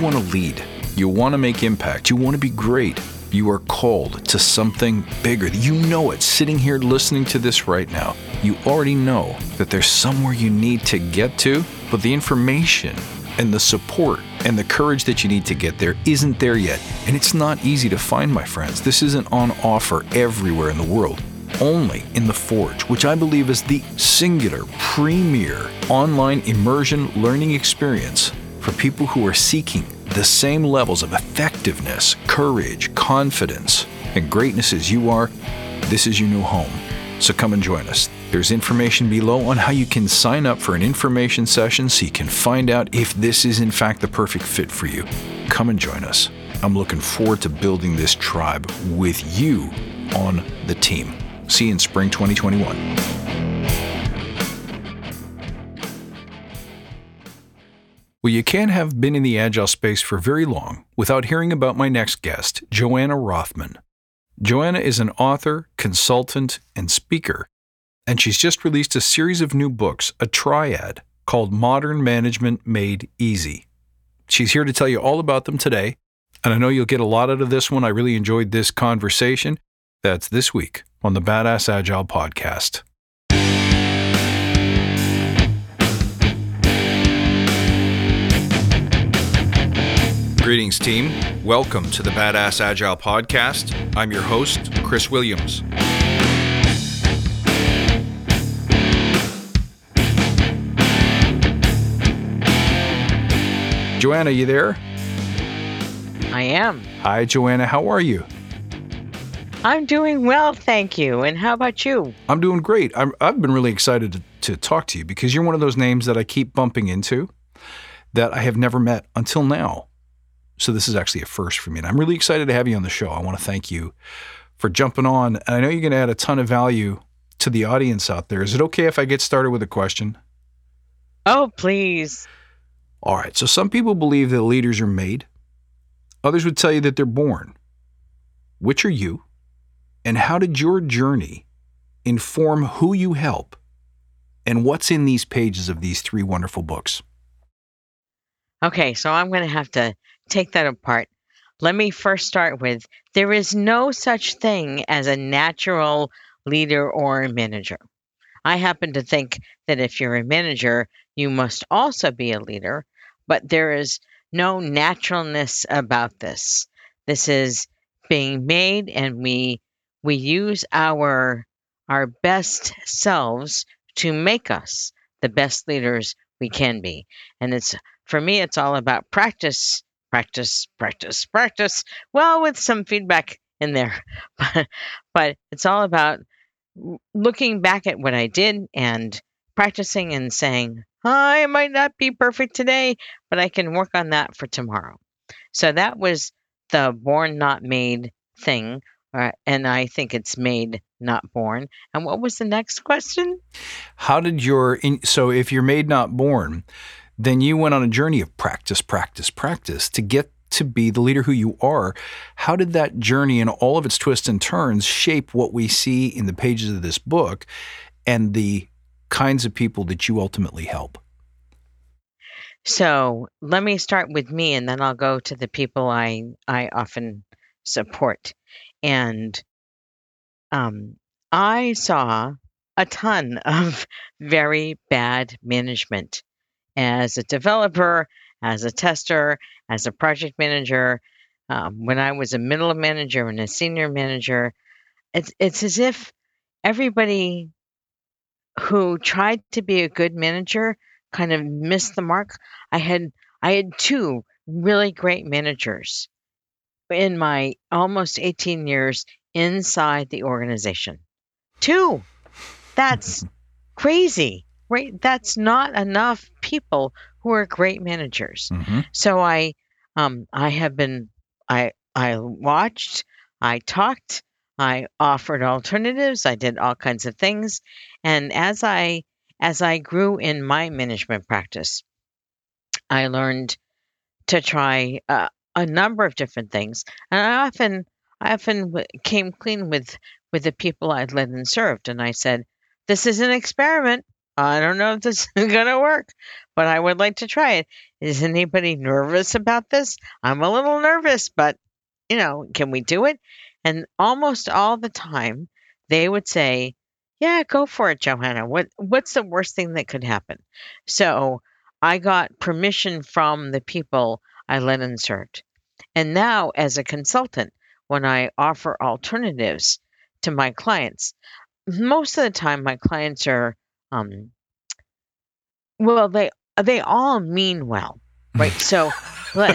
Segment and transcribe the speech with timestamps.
[0.00, 0.62] want to lead.
[0.96, 2.10] You want to make impact.
[2.10, 3.00] You want to be great.
[3.30, 5.48] You are called to something bigger.
[5.48, 6.22] You know it.
[6.22, 10.80] Sitting here listening to this right now, you already know that there's somewhere you need
[10.86, 12.96] to get to, but the information
[13.38, 16.80] and the support and the courage that you need to get there isn't there yet.
[17.06, 18.80] And it's not easy to find, my friends.
[18.80, 21.22] This isn't on offer everywhere in the world.
[21.60, 28.32] Only in the Forge, which I believe is the singular, premier online immersion learning experience
[28.60, 34.90] for people who are seeking the same levels of effectiveness, courage, confidence, and greatness as
[34.90, 35.28] you are.
[35.86, 36.70] This is your new home.
[37.20, 38.08] So come and join us.
[38.30, 42.12] There's information below on how you can sign up for an information session so you
[42.12, 45.04] can find out if this is in fact the perfect fit for you.
[45.48, 46.28] Come and join us.
[46.62, 49.70] I'm looking forward to building this tribe with you
[50.16, 51.14] on the team.
[51.48, 53.47] See you in spring 2021.
[58.20, 61.76] Well, you can't have been in the agile space for very long without hearing about
[61.76, 63.78] my next guest, Johanna Rothman.
[64.42, 67.48] Johanna is an author, consultant, and speaker,
[68.08, 73.08] and she's just released a series of new books, a triad called Modern Management Made
[73.18, 73.66] Easy.
[74.28, 75.96] She's here to tell you all about them today,
[76.42, 77.84] and I know you'll get a lot out of this one.
[77.84, 79.60] I really enjoyed this conversation.
[80.02, 82.82] That's this week on the Badass Agile podcast.
[90.48, 91.12] Greetings, team.
[91.44, 93.74] Welcome to the Badass Agile podcast.
[93.94, 95.60] I'm your host, Chris Williams.
[104.00, 104.78] Johanna, you there?
[106.32, 106.82] I am.
[107.02, 107.66] Hi, Johanna.
[107.66, 108.24] How are you?
[109.64, 111.24] I'm doing well, thank you.
[111.24, 112.14] And how about you?
[112.26, 112.90] I'm doing great.
[112.96, 115.76] i have been really excited to, to talk to you because you're one of those
[115.76, 117.28] names that I keep bumping into
[118.14, 119.87] that I have never met until now.
[120.58, 121.78] So this is actually a first for me.
[121.78, 123.08] And I'm really excited to have you on the show.
[123.08, 123.94] I want to thank you
[124.56, 125.36] for jumping on.
[125.46, 127.00] And I know you're going to add a ton of value
[127.38, 128.42] to the audience out there.
[128.42, 130.18] Is it okay if I get started with a question?
[131.24, 132.26] Oh, please.
[133.02, 133.36] All right.
[133.36, 135.26] So some people believe that leaders are made.
[136.24, 137.54] Others would tell you that they're born.
[138.58, 139.24] Which are you?
[140.04, 141.46] And how did your journey
[142.04, 143.56] inform who you help
[144.44, 147.02] and what's in these pages of these three wonderful books?
[148.64, 149.94] Okay, so I'm going to have to
[150.28, 151.08] take that apart.
[151.60, 156.10] Let me first start with there is no such thing as a natural
[156.46, 157.78] leader or a manager.
[158.44, 162.84] I happen to think that if you're a manager, you must also be a leader,
[163.28, 164.00] but there is
[164.32, 166.66] no naturalness about this.
[167.06, 167.68] This is
[168.08, 169.60] being made and we
[170.02, 171.46] we use our
[171.88, 177.06] our best selves to make us the best leaders we can be.
[177.40, 177.74] And it's
[178.04, 181.84] for me it's all about practice, practice, practice, practice.
[182.12, 183.94] Well, with some feedback in there.
[185.14, 186.20] But it's all about
[187.12, 189.20] looking back at what I did and
[189.56, 192.96] practicing and saying, I might not be perfect today,
[193.30, 194.96] but I can work on that for tomorrow.
[195.52, 196.30] So that was
[196.70, 198.80] the born not made thing.
[199.12, 201.66] Uh, and I think it's made not born.
[201.94, 203.40] And what was the next question?
[203.96, 206.64] How did your so if you're made not born,
[207.18, 211.00] then you went on a journey of practice, practice, practice to get to be the
[211.00, 211.94] leader who you are.
[212.36, 216.06] How did that journey and all of its twists and turns shape what we see
[216.06, 217.44] in the pages of this book
[218.06, 218.68] and the
[219.08, 220.98] kinds of people that you ultimately help?
[222.64, 226.68] So let me start with me, and then I'll go to the people I I
[226.72, 227.24] often
[227.64, 228.32] support.
[228.82, 229.40] And
[230.52, 230.96] um,
[231.32, 232.32] I saw
[232.76, 233.86] a ton of
[234.20, 236.22] very bad management
[236.78, 238.08] as a developer,
[238.40, 241.00] as a tester, as a project manager.
[241.50, 244.54] Um, when I was a middle manager and a senior manager,
[245.12, 246.12] it's it's as if
[246.62, 247.50] everybody
[248.60, 250.76] who tried to be a good manager
[251.12, 252.38] kind of missed the mark.
[252.70, 253.10] I had
[253.42, 256.08] I had two really great managers
[256.90, 259.04] in my almost 18 years
[259.34, 261.00] inside the organization.
[261.60, 262.02] Two.
[262.76, 263.24] That's
[263.74, 264.46] crazy.
[264.68, 265.00] Right?
[265.00, 266.92] That's not enough people
[267.22, 268.50] who are great managers.
[268.52, 268.80] Mm-hmm.
[268.92, 269.54] So I
[269.96, 271.08] um I have been
[271.48, 273.04] I I watched,
[273.40, 274.22] I talked,
[274.58, 276.26] I offered alternatives.
[276.26, 277.60] I did all kinds of things.
[278.04, 279.02] And as I
[279.40, 281.82] as I grew in my management practice,
[282.90, 283.56] I learned
[284.28, 286.84] to try uh, a number of different things.
[287.10, 287.84] And I often
[288.20, 288.74] I often
[289.04, 289.96] came clean with
[290.32, 292.44] with the people I'd led and served and I said,
[292.86, 294.04] "This is an experiment.
[294.38, 296.08] I don't know if this is going to work,
[296.54, 297.66] but I would like to try it.
[298.00, 299.96] Is anybody nervous about this?
[300.22, 301.56] I'm a little nervous, but
[302.08, 303.20] you know, can we do it?
[303.64, 305.48] And almost all the time,
[305.88, 306.76] they would say,
[307.20, 308.46] "Yeah, go for it, Johanna.
[308.46, 310.38] What what's the worst thing that could happen?"
[310.86, 311.42] So
[311.82, 315.42] I got permission from the people I let insert.
[315.94, 317.52] And now, as a consultant,
[317.88, 319.80] when I offer alternatives
[320.22, 321.14] to my clients,
[321.66, 323.56] most of the time my clients are,
[323.92, 324.30] um,
[325.78, 326.30] well, they
[326.60, 328.00] they all mean well,
[328.36, 328.52] right?
[328.60, 328.90] So,
[329.34, 329.54] I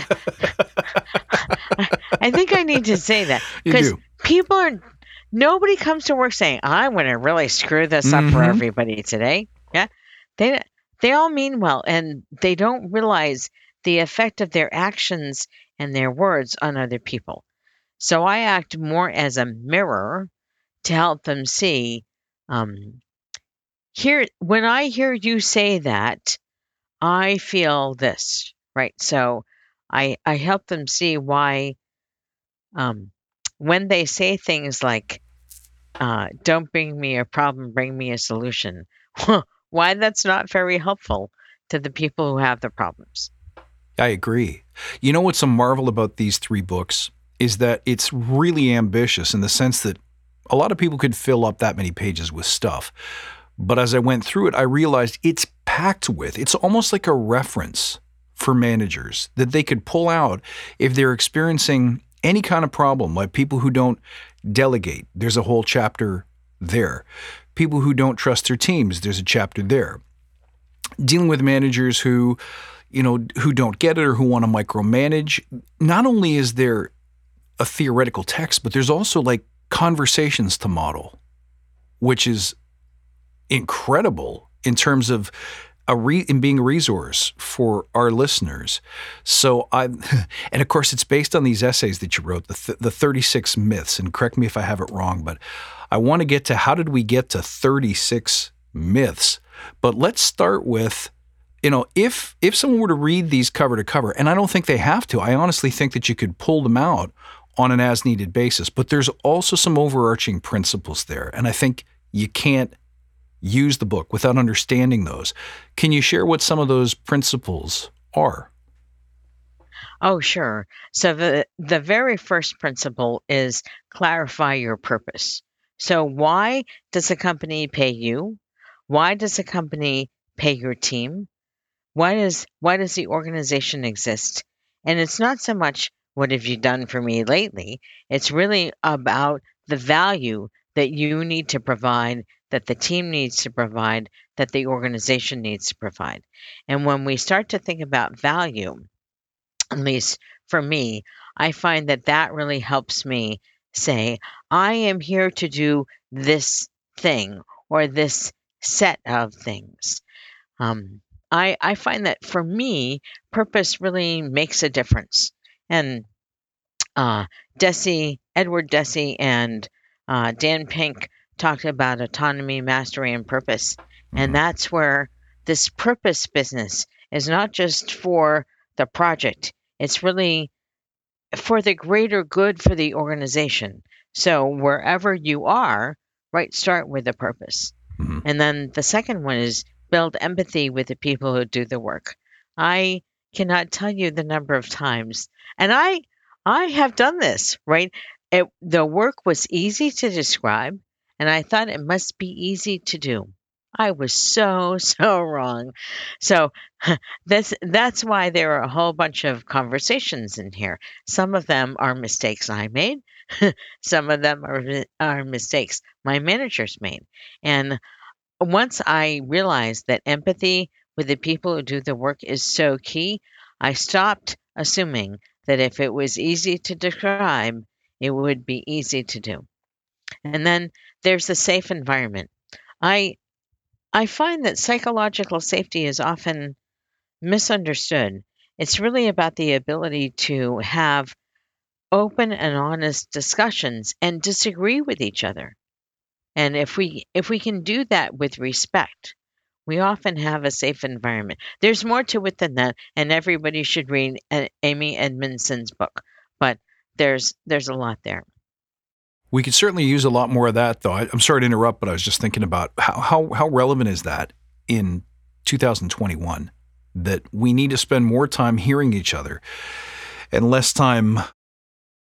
[2.31, 3.93] think I need to say that because
[4.23, 4.81] people are
[5.31, 8.33] nobody comes to work saying I'm going to really screw this up mm-hmm.
[8.33, 9.47] for everybody today.
[9.73, 9.87] Yeah,
[10.37, 10.61] they
[11.01, 13.49] they all mean well, and they don't realize
[13.83, 15.47] the effect of their actions
[15.79, 17.43] and their words on other people.
[17.97, 20.29] So I act more as a mirror
[20.85, 22.05] to help them see.
[22.49, 23.01] Um,
[23.93, 26.37] here, when I hear you say that,
[26.99, 28.93] I feel this, right?
[28.99, 29.45] So
[29.91, 31.75] I I help them see why.
[32.75, 33.11] Um,
[33.59, 35.21] when they say things like,
[35.99, 38.85] uh, "Don't bring me a problem, bring me a solution,"
[39.69, 41.29] why that's not very helpful
[41.69, 43.31] to the people who have the problems.
[43.97, 44.63] I agree.
[45.01, 49.41] You know what's a marvel about these three books is that it's really ambitious in
[49.41, 49.97] the sense that
[50.49, 52.91] a lot of people could fill up that many pages with stuff.
[53.57, 57.13] But as I went through it, I realized it's packed with, it's almost like a
[57.13, 57.99] reference
[58.33, 60.41] for managers that they could pull out
[60.79, 63.99] if they're experiencing any kind of problem, like people who don't
[64.51, 65.05] delegate.
[65.13, 66.25] There's a whole chapter
[66.59, 67.05] there.
[67.55, 70.01] People who don't trust their teams, there's a chapter there.
[71.03, 72.37] Dealing with managers who
[72.93, 75.43] you know, who don't get it or who want to micromanage.
[75.79, 76.91] Not only is there
[77.59, 81.19] a theoretical text, but there's also like conversations to model,
[81.99, 82.55] which is
[83.53, 85.31] incredible in terms of
[85.87, 88.81] a re- in being a resource for our listeners.
[89.23, 89.85] So I,
[90.51, 93.57] and of course, it's based on these essays that you wrote, the th- the 36
[93.57, 93.99] myths.
[93.99, 95.37] And correct me if I have it wrong, but
[95.91, 99.39] I want to get to how did we get to 36 myths?
[99.81, 101.11] But let's start with
[101.61, 104.49] you know, if if someone were to read these cover to cover, and I don't
[104.49, 107.13] think they have to, I honestly think that you could pull them out
[107.57, 108.69] on an as needed basis.
[108.69, 112.73] But there's also some overarching principles there, and I think you can't
[113.43, 115.33] use the book without understanding those.
[115.75, 118.49] Can you share what some of those principles are?
[120.01, 120.67] Oh, sure.
[120.93, 125.43] So the the very first principle is clarify your purpose.
[125.77, 128.37] So why does a company pay you?
[128.87, 131.27] Why does a company pay your team?
[131.93, 134.43] why does why does the organization exist?
[134.85, 137.81] And it's not so much what have you done for me lately?
[138.09, 143.49] It's really about the value that you need to provide, that the team needs to
[143.49, 146.21] provide, that the organization needs to provide.
[146.67, 148.75] And when we start to think about value,
[149.71, 151.01] at least for me,
[151.35, 153.41] I find that that really helps me
[153.73, 154.19] say,
[154.51, 160.03] I am here to do this thing or this set of things.
[160.59, 161.01] Um,
[161.31, 163.01] I, I find that for me,
[163.31, 165.31] purpose really makes a difference.
[165.71, 166.05] And
[166.95, 167.25] uh,
[167.59, 169.67] Deci, Edward Deci, and
[170.07, 173.75] uh, Dan Pink talked about autonomy, mastery, and purpose.
[174.11, 174.33] And mm-hmm.
[174.33, 175.09] that's where
[175.45, 178.45] this purpose business is not just for
[178.77, 180.51] the project, it's really
[181.35, 183.83] for the greater good for the organization.
[184.13, 185.97] So wherever you are,
[186.31, 187.73] right, start with a purpose.
[187.99, 188.19] Mm-hmm.
[188.25, 192.15] And then the second one is build empathy with the people who do the work.
[192.57, 193.01] I
[193.35, 196.01] cannot tell you the number of times, and I
[196.45, 197.91] I have done this, right?
[198.31, 200.79] It, the work was easy to describe,
[201.23, 203.29] and I thought it must be easy to do.
[203.79, 205.71] I was so so wrong.
[206.19, 206.51] So
[207.25, 210.79] that's that's why there are a whole bunch of conversations in here.
[211.07, 212.99] Some of them are mistakes I made.
[213.81, 217.05] Some of them are are mistakes my managers made.
[217.41, 217.79] And
[218.41, 223.21] once I realized that empathy with the people who do the work is so key,
[223.61, 227.63] I stopped assuming that if it was easy to describe,
[228.01, 229.47] it would be easy to do.
[230.25, 230.71] And then
[231.03, 232.31] there's a safe environment.
[232.81, 233.17] I
[233.93, 236.55] I find that psychological safety is often
[237.21, 238.23] misunderstood.
[238.57, 241.15] It's really about the ability to have
[241.91, 245.55] open and honest discussions and disagree with each other.
[246.35, 249.15] And if we if we can do that with respect,
[249.65, 251.39] we often have a safe environment.
[251.61, 256.01] There's more to it than that, and everybody should read uh, Amy Edmondson's book.
[256.39, 256.59] But
[256.97, 258.23] there's there's a lot there.
[259.33, 260.91] We could certainly use a lot more of that, though.
[260.91, 263.89] I, am sorry to interrupt, but I was just thinking about how how, how relevant
[263.89, 264.31] is that
[264.67, 265.01] in
[265.45, 266.51] 2021
[266.93, 269.41] that we need to spend more time hearing each other
[270.31, 271.17] and less time,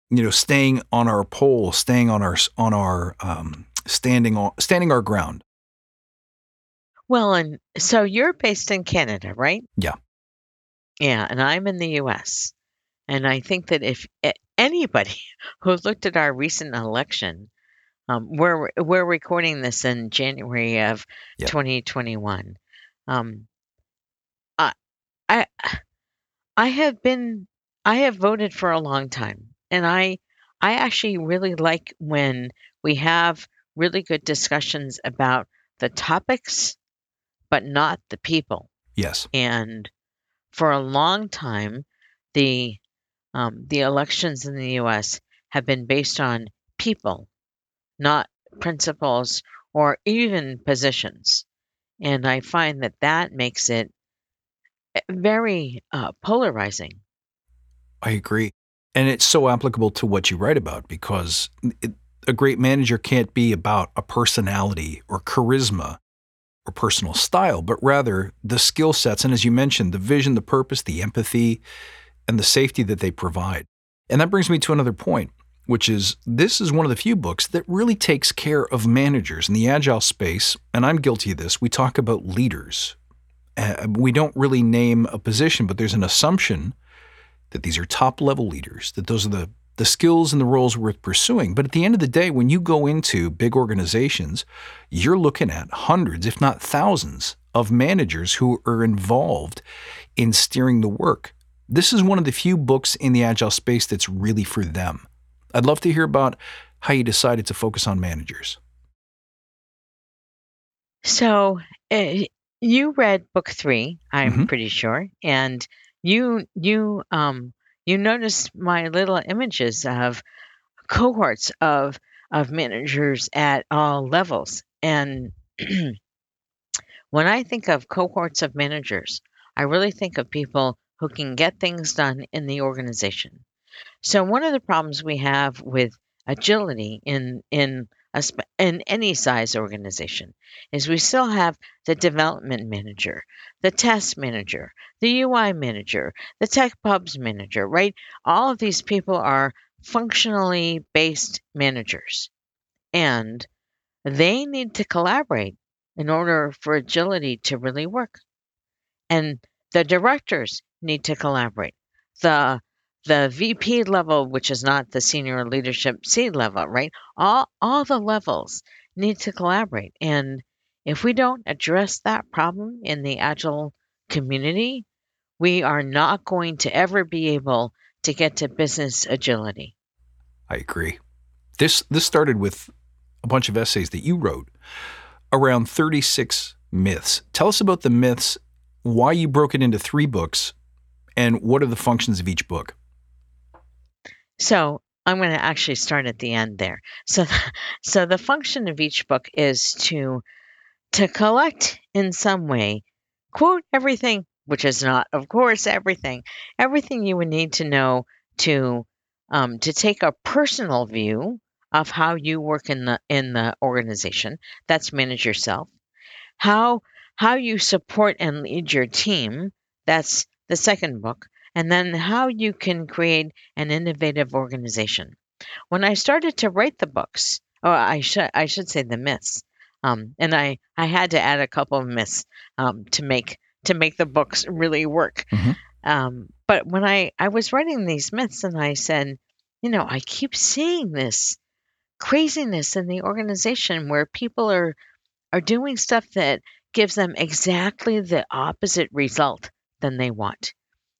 [0.09, 4.91] you know, staying on our pole, staying on our on our um, standing on standing
[4.91, 5.45] our ground.
[7.07, 9.63] Well, and so you're based in Canada, right?
[9.77, 9.95] Yeah.
[10.99, 12.51] Yeah, and I'm in the US.
[13.07, 14.05] And I think that if
[14.61, 15.19] anybody
[15.61, 17.49] who looked at our recent election,
[18.07, 21.05] um, we're we're recording this in January of
[21.39, 21.49] Yep.
[21.49, 22.55] 2021.
[23.07, 23.47] Um,
[24.57, 24.73] I
[25.29, 25.45] I
[26.57, 27.47] I have been
[27.85, 30.19] I have voted for a long time, and I
[30.61, 32.49] I actually really like when
[32.83, 35.47] we have really good discussions about
[35.79, 36.75] the topics,
[37.49, 38.69] but not the people.
[38.95, 39.27] Yes.
[39.33, 39.89] And
[40.51, 41.85] for a long time,
[42.33, 42.75] the
[43.33, 45.19] um, the elections in the U.S.
[45.49, 46.47] have been based on
[46.77, 47.27] people,
[47.99, 48.27] not
[48.59, 51.45] principles or even positions.
[52.01, 53.91] And I find that that makes it
[54.95, 56.99] eh, very uh, polarizing.
[58.01, 58.51] I agree.
[58.95, 61.49] And it's so applicable to what you write about because
[61.81, 61.93] it,
[62.27, 65.97] a great manager can't be about a personality or charisma
[66.65, 69.23] or personal style, but rather the skill sets.
[69.23, 71.61] And as you mentioned, the vision, the purpose, the empathy,
[72.31, 73.65] and the safety that they provide.
[74.09, 75.31] And that brings me to another point,
[75.65, 79.49] which is this is one of the few books that really takes care of managers
[79.49, 80.55] in the agile space.
[80.73, 81.59] And I'm guilty of this.
[81.59, 82.95] We talk about leaders.
[83.57, 86.73] Uh, we don't really name a position, but there's an assumption
[87.49, 90.77] that these are top level leaders, that those are the, the skills and the roles
[90.77, 91.53] worth pursuing.
[91.53, 94.45] But at the end of the day, when you go into big organizations,
[94.89, 99.61] you're looking at hundreds, if not thousands, of managers who are involved
[100.15, 101.33] in steering the work.
[101.73, 105.07] This is one of the few books in the agile space that's really for them.
[105.53, 106.35] I'd love to hear about
[106.81, 108.57] how you decided to focus on managers.
[111.05, 111.59] So
[111.89, 112.13] uh,
[112.59, 114.47] you read book three, I'm Mhm.
[114.49, 115.65] pretty sure, and
[116.03, 117.53] you you um
[117.85, 120.21] you noticed my little images of
[120.87, 121.97] cohorts of
[122.31, 124.63] of managers at all levels.
[124.81, 125.31] And
[127.09, 129.21] when I think of cohorts of managers,
[129.55, 133.43] I really think of people who can get things done in the organization.
[134.01, 135.93] So one of the problems we have with
[136.27, 138.23] agility in in a,
[138.59, 140.35] in any size organization
[140.71, 143.23] is we still have the development manager,
[143.61, 147.95] the test manager, the UI manager, the tech pubs manager, right?
[148.23, 149.53] All of these people are
[149.83, 152.29] functionally based managers
[152.93, 153.43] and
[154.03, 155.55] they need to collaborate
[155.97, 158.19] in order for agility to really work.
[159.09, 159.39] And
[159.73, 161.75] the directors need to collaborate.
[162.21, 162.61] The
[163.05, 166.91] the VP level, which is not the senior leadership C level, right?
[167.17, 168.61] All all the levels
[168.95, 169.93] need to collaborate.
[169.99, 170.43] And
[170.85, 173.73] if we don't address that problem in the agile
[174.09, 174.85] community,
[175.39, 177.73] we are not going to ever be able
[178.03, 179.75] to get to business agility.
[180.49, 180.99] I agree.
[181.57, 182.69] This this started with
[183.23, 184.49] a bunch of essays that you wrote
[185.31, 187.21] around 36 myths.
[187.33, 188.37] Tell us about the myths,
[188.83, 190.53] why you broke it into three books,
[191.15, 192.75] and what are the functions of each book.
[194.39, 196.81] So I'm going to actually start at the end there.
[197.05, 197.25] So,
[197.83, 200.21] so the function of each book is to
[200.93, 202.83] to collect in some way,
[203.31, 206.23] quote everything, which is not, of course, everything,
[206.59, 208.05] everything you would need to know
[208.39, 208.85] to
[209.29, 211.39] um, to take a personal view
[211.71, 214.37] of how you work in the in the organization.
[214.67, 215.69] That's manage yourself.
[216.37, 216.81] How
[217.15, 219.51] how you support and lead your team.
[219.85, 225.15] That's the second book and then how you can create an innovative organization.
[225.69, 229.43] When I started to write the books, or I should I should say the myths,
[229.83, 232.25] um, and I I had to add a couple of myths
[232.57, 235.25] um, to make to make the books really work.
[235.31, 235.55] Mhm.
[235.83, 239.17] Um, but when I I was writing these myths, and I said,
[239.61, 241.37] you know, I keep seeing this
[241.97, 244.75] craziness in the organization where people are
[245.33, 246.41] are doing stuff that
[246.73, 249.49] gives them exactly the opposite result
[249.81, 250.53] than they want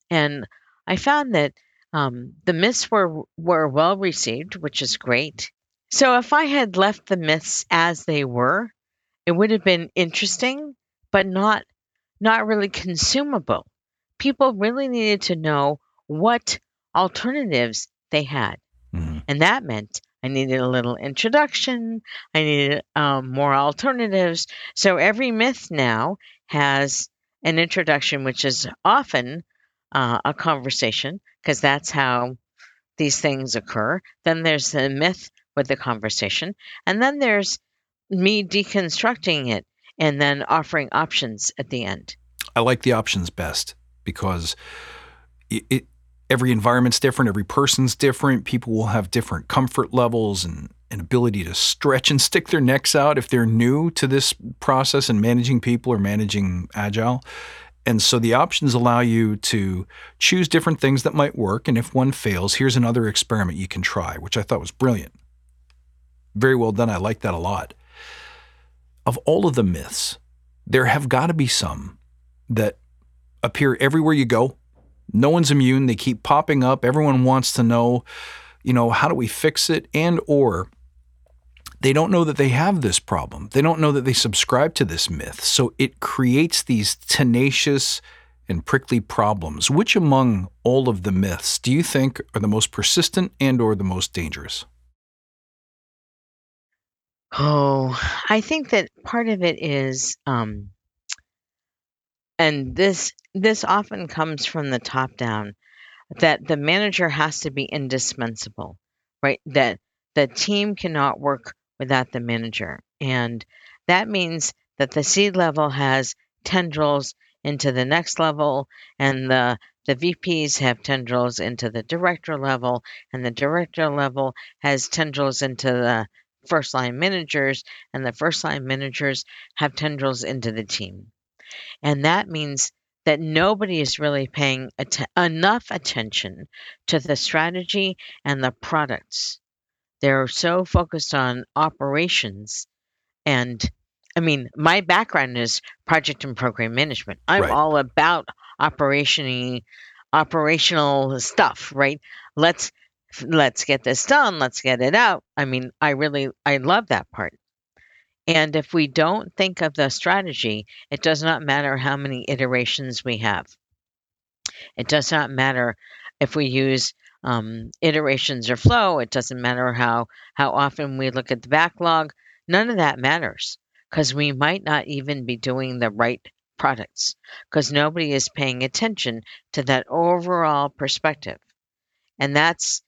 [0.09, 0.45] and
[0.87, 1.53] I found that
[1.93, 5.51] um, the myths were were well received, which is great.
[5.91, 8.71] So if I had left the myths as they were,
[9.25, 10.75] it would have been interesting,
[11.11, 11.63] but not
[12.19, 13.65] not really consumable.
[14.17, 16.59] People really needed to know what
[16.95, 18.57] alternatives they had,
[18.93, 19.23] Mhm.
[19.27, 22.01] and that meant I needed a little introduction.
[22.33, 24.47] I needed um, more alternatives.
[24.75, 27.09] So every myth now has
[27.43, 29.43] an introduction, which is often
[29.91, 32.37] uh, a conversation because that's how
[32.97, 34.01] these things occur.
[34.23, 36.55] Then there's the myth with the conversation,
[36.85, 37.59] and then there's
[38.09, 39.65] me deconstructing it
[39.97, 42.15] and then offering options at the end.
[42.55, 44.55] I like the options best because
[45.49, 45.87] it, it
[46.29, 48.45] every environment's different, every person's different.
[48.45, 52.95] People will have different comfort levels and an ability to stretch and stick their necks
[52.95, 57.23] out if they're new to this process and managing people or managing agile.
[57.85, 59.87] And so the options allow you to
[60.19, 61.67] choose different things that might work.
[61.67, 65.13] And if one fails, here's another experiment you can try, which I thought was brilliant.
[66.35, 66.89] Very well done.
[66.89, 67.73] I like that a lot.
[69.05, 70.19] Of all of the myths,
[70.67, 71.97] there have got to be some
[72.49, 72.77] that
[73.41, 74.57] appear everywhere you go.
[75.11, 75.87] No one's immune.
[75.87, 76.85] They keep popping up.
[76.85, 78.03] Everyone wants to know,
[78.63, 79.87] you know, how do we fix it?
[79.93, 80.69] And or
[81.81, 83.49] they don't know that they have this problem.
[83.51, 85.43] They don't know that they subscribe to this myth.
[85.43, 88.01] So it creates these tenacious
[88.47, 89.71] and prickly problems.
[89.71, 93.73] Which among all of the myths do you think are the most persistent and or
[93.75, 94.65] the most dangerous?
[97.33, 100.69] Oh, I think that part of it is um
[102.37, 105.55] and this this often comes from the top down
[106.19, 108.77] that the manager has to be indispensable,
[109.23, 109.39] right?
[109.45, 109.79] That
[110.13, 112.79] the team cannot work without the manager.
[113.01, 113.43] And
[113.87, 118.67] that means that the C level has tendrils into the next level,
[118.99, 119.57] and the
[119.87, 125.69] the VPs have tendrils into the director level, and the director level has tendrils into
[125.69, 126.07] the
[126.47, 127.63] first line managers,
[127.95, 131.11] and the first line managers have tendrils into the team.
[131.81, 132.71] And that means
[133.05, 136.47] that nobody is really paying att- enough attention
[136.85, 139.40] to the strategy and the products
[140.01, 142.67] they're so focused on operations
[143.25, 143.63] and
[144.15, 147.19] I mean, my background is project and program management.
[147.27, 147.51] I'm Right.
[147.51, 148.27] all about
[148.59, 149.63] operationing
[150.13, 152.01] operational stuff, right?
[152.35, 152.71] Let's
[153.21, 155.23] let's get this done, let's get it out.
[155.37, 157.33] I mean, I really I love that part.
[158.27, 163.03] And if we don't think of the strategy, it does not matter how many iterations
[163.03, 163.45] we have.
[164.77, 165.75] It does not matter
[166.19, 168.99] if we use um, iterations or flow.
[168.99, 172.13] It doesn't matter how how often we look at the backlog.
[172.47, 173.57] None of that matters
[173.89, 176.21] because we might not even be doing the right
[176.57, 177.15] products
[177.49, 179.21] because nobody is paying attention
[179.53, 181.37] to that overall perspective.
[182.19, 182.83] And that's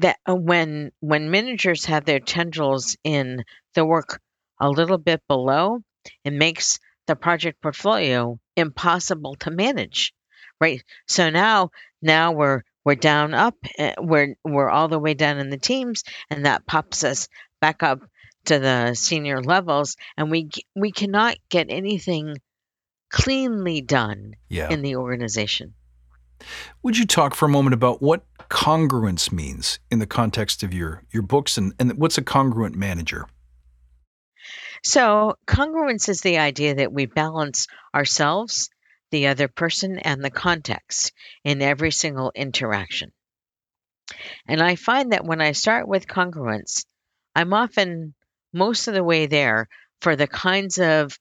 [0.00, 3.44] that uh, when when managers have their tendrils in
[3.74, 4.20] the work
[4.60, 5.80] a little bit below,
[6.24, 10.12] it makes the project portfolio impossible to manage
[10.60, 11.70] right so now
[12.02, 16.04] now we're we're down up uh, we're we're all the way down in the teams
[16.30, 17.28] and that pops us
[17.60, 18.00] back up
[18.46, 22.34] to the senior levels and we we cannot get anything
[23.10, 24.70] cleanly done Yeah.
[24.70, 25.74] in the organization
[26.82, 31.02] Would you talk for a moment about what congruence means in the context of your
[31.12, 33.26] your books and, and what's a congruent manager?
[34.82, 38.70] so congruence is the idea that we balance ourselves
[39.10, 41.12] the other person and the context
[41.44, 43.12] in every single interaction
[44.46, 46.84] and i find that when i start with congruence
[47.34, 48.14] i'm often
[48.52, 49.68] most of the way there
[50.00, 51.18] for the kinds of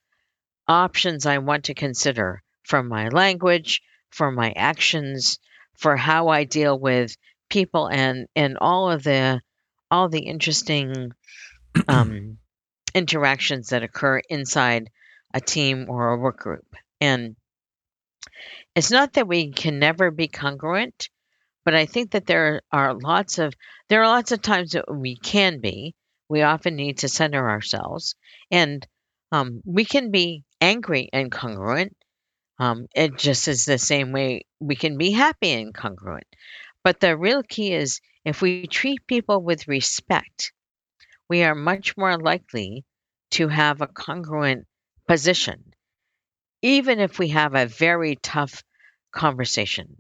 [0.68, 5.40] options I want to consider from my language, for my actions,
[5.78, 7.16] for how I deal with
[7.50, 9.42] people and and all of the
[9.90, 11.12] all the interesting
[11.88, 12.38] um,
[12.94, 14.90] interactions that occur inside
[15.34, 16.66] a team or a work group.
[17.00, 17.36] And
[18.76, 21.10] it's not that we can never be congruent,
[21.66, 23.54] but I think that there are lots of
[23.90, 25.96] there are lots of times that we can be.
[26.30, 28.16] We often need to center ourselves,
[28.52, 28.86] and
[29.32, 31.96] um, we can be angry and congruent.
[32.60, 36.28] Um, it just is the same way we can be happy and congruent.
[36.84, 40.54] But the real key is if we treat people with respect,
[41.30, 42.86] we are much more likely
[43.32, 44.66] to have a congruent
[45.08, 45.67] position,
[46.68, 48.62] even if we have a very tough
[49.14, 49.96] conversation.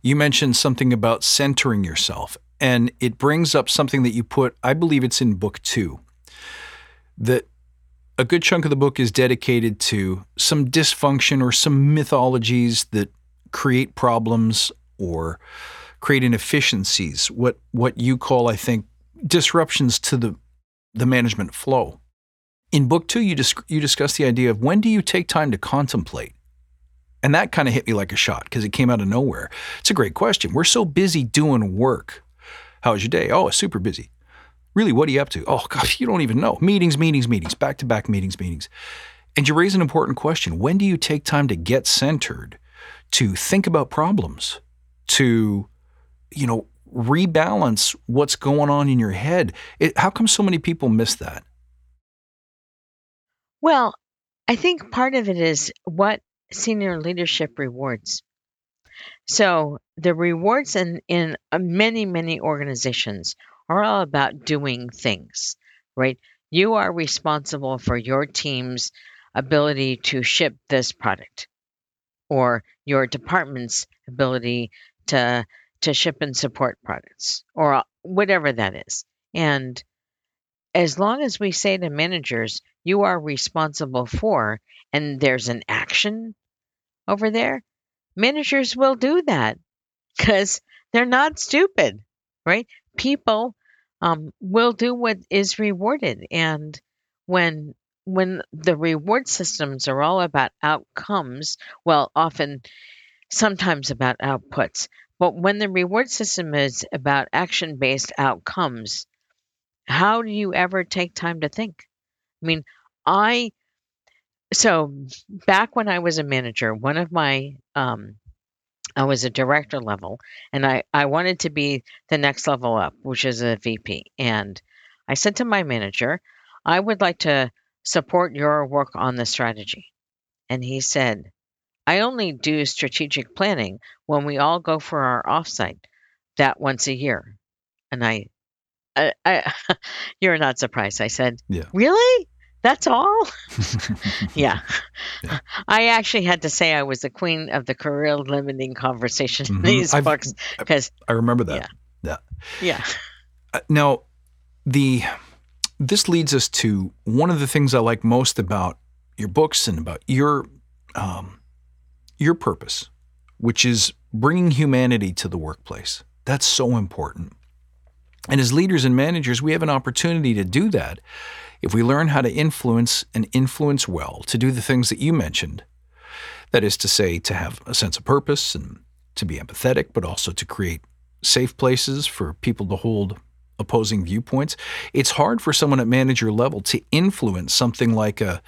[0.00, 4.74] You mentioned something about centering yourself, and it brings up something that you put, I
[4.74, 5.98] believe it's in book two,
[7.18, 7.48] that
[8.16, 13.12] a good chunk of the book is dedicated to some dysfunction or some mythologies that
[13.50, 15.40] create problems or
[15.98, 18.86] create inefficiencies, what, what you call, I think,
[19.26, 20.36] disruptions to the,
[20.94, 21.99] the management flow.
[22.72, 23.34] In book two, you,
[23.68, 26.34] you discuss the idea of when do you take time to contemplate?
[27.22, 29.50] And that kind of hit me like a shot because it came out of nowhere.
[29.80, 30.52] It's a great question.
[30.52, 32.22] We're so busy doing work.
[32.82, 33.30] How was your day?
[33.30, 34.10] Oh, super busy.
[34.74, 35.44] Really, what are you up to?
[35.46, 36.56] Oh, gosh, you don't even know.
[36.60, 38.68] Meetings, meetings, meetings, back to back meetings, meetings.
[39.36, 40.58] And you raise an important question.
[40.58, 42.58] When do you take time to get centered,
[43.12, 44.60] to think about problems,
[45.08, 45.68] to,
[46.30, 49.52] you know, rebalance what's going on in your head?
[49.78, 51.42] It, how come so many people miss that?
[53.60, 53.94] Well,
[54.48, 56.20] I think part of it is what
[56.52, 58.22] senior leadership rewards.
[59.26, 63.36] So the rewards in, in uh, many, many organizations
[63.68, 65.56] are all about doing things,
[65.96, 66.18] right?
[66.50, 68.90] You are responsible for your team's
[69.34, 71.46] ability to ship this product
[72.28, 74.70] or your department's ability
[75.06, 75.44] to
[75.82, 79.04] to ship and support products or whatever that is.
[79.32, 79.82] And
[80.74, 84.60] as long as we say to managers, you are responsible for,
[84.92, 86.34] and there's an action
[87.08, 87.62] over there,
[88.16, 89.58] managers will do that
[90.16, 90.60] because
[90.92, 92.04] they're not stupid,
[92.46, 92.66] right?
[92.96, 93.56] People
[94.02, 96.80] um, will do what is rewarded, and
[97.26, 102.62] when when the reward systems are all about outcomes, well, often
[103.30, 104.88] sometimes about outputs,
[105.18, 109.06] but when the reward system is about action based outcomes,
[109.88, 111.89] how do you ever take time to think?
[112.42, 112.64] I mean,
[113.06, 113.50] I
[114.52, 114.92] so
[115.46, 118.16] back when I was a manager, one of my um,
[118.96, 120.18] I was a director level,
[120.52, 124.06] and I I wanted to be the next level up, which is a VP.
[124.18, 124.60] And
[125.08, 126.20] I said to my manager,
[126.64, 127.50] I would like to
[127.82, 129.86] support your work on the strategy.
[130.48, 131.30] And he said,
[131.86, 135.84] I only do strategic planning when we all go for our offsite
[136.36, 137.36] that once a year.
[137.90, 138.26] And I,
[138.96, 139.52] I, I
[140.20, 141.00] you're not surprised.
[141.00, 141.64] I said, Yeah.
[141.72, 142.26] really?
[142.62, 143.26] That's all?
[144.34, 144.60] yeah.
[145.24, 145.38] Yeah.
[145.68, 149.62] I actually had to say I was the queen of the career limiting conversation in
[149.62, 149.64] Mhm.
[149.64, 151.70] these I've- books because, I remember that.
[152.60, 152.82] yeah.
[153.54, 154.02] Uh, now,
[154.66, 155.02] the
[155.78, 158.78] this leads us to one of the things I like most about
[159.16, 160.46] your books and about your
[160.94, 161.40] um,
[162.18, 162.90] your purpose,
[163.38, 166.04] which is bringing humanity to the workplace.
[166.26, 167.32] That's so important.
[168.30, 171.00] And as leaders and managers, we have an opportunity to do that
[171.62, 175.12] if we learn how to influence and influence well, to do the things that you
[175.12, 175.64] mentioned.
[176.52, 178.80] That is to say, to have a sense of purpose and
[179.16, 180.80] to be empathetic, but also to create
[181.22, 183.18] safe places for people to hold
[183.58, 184.56] opposing viewpoints.
[184.94, 188.42] It's hard for someone at manager level to influence something like a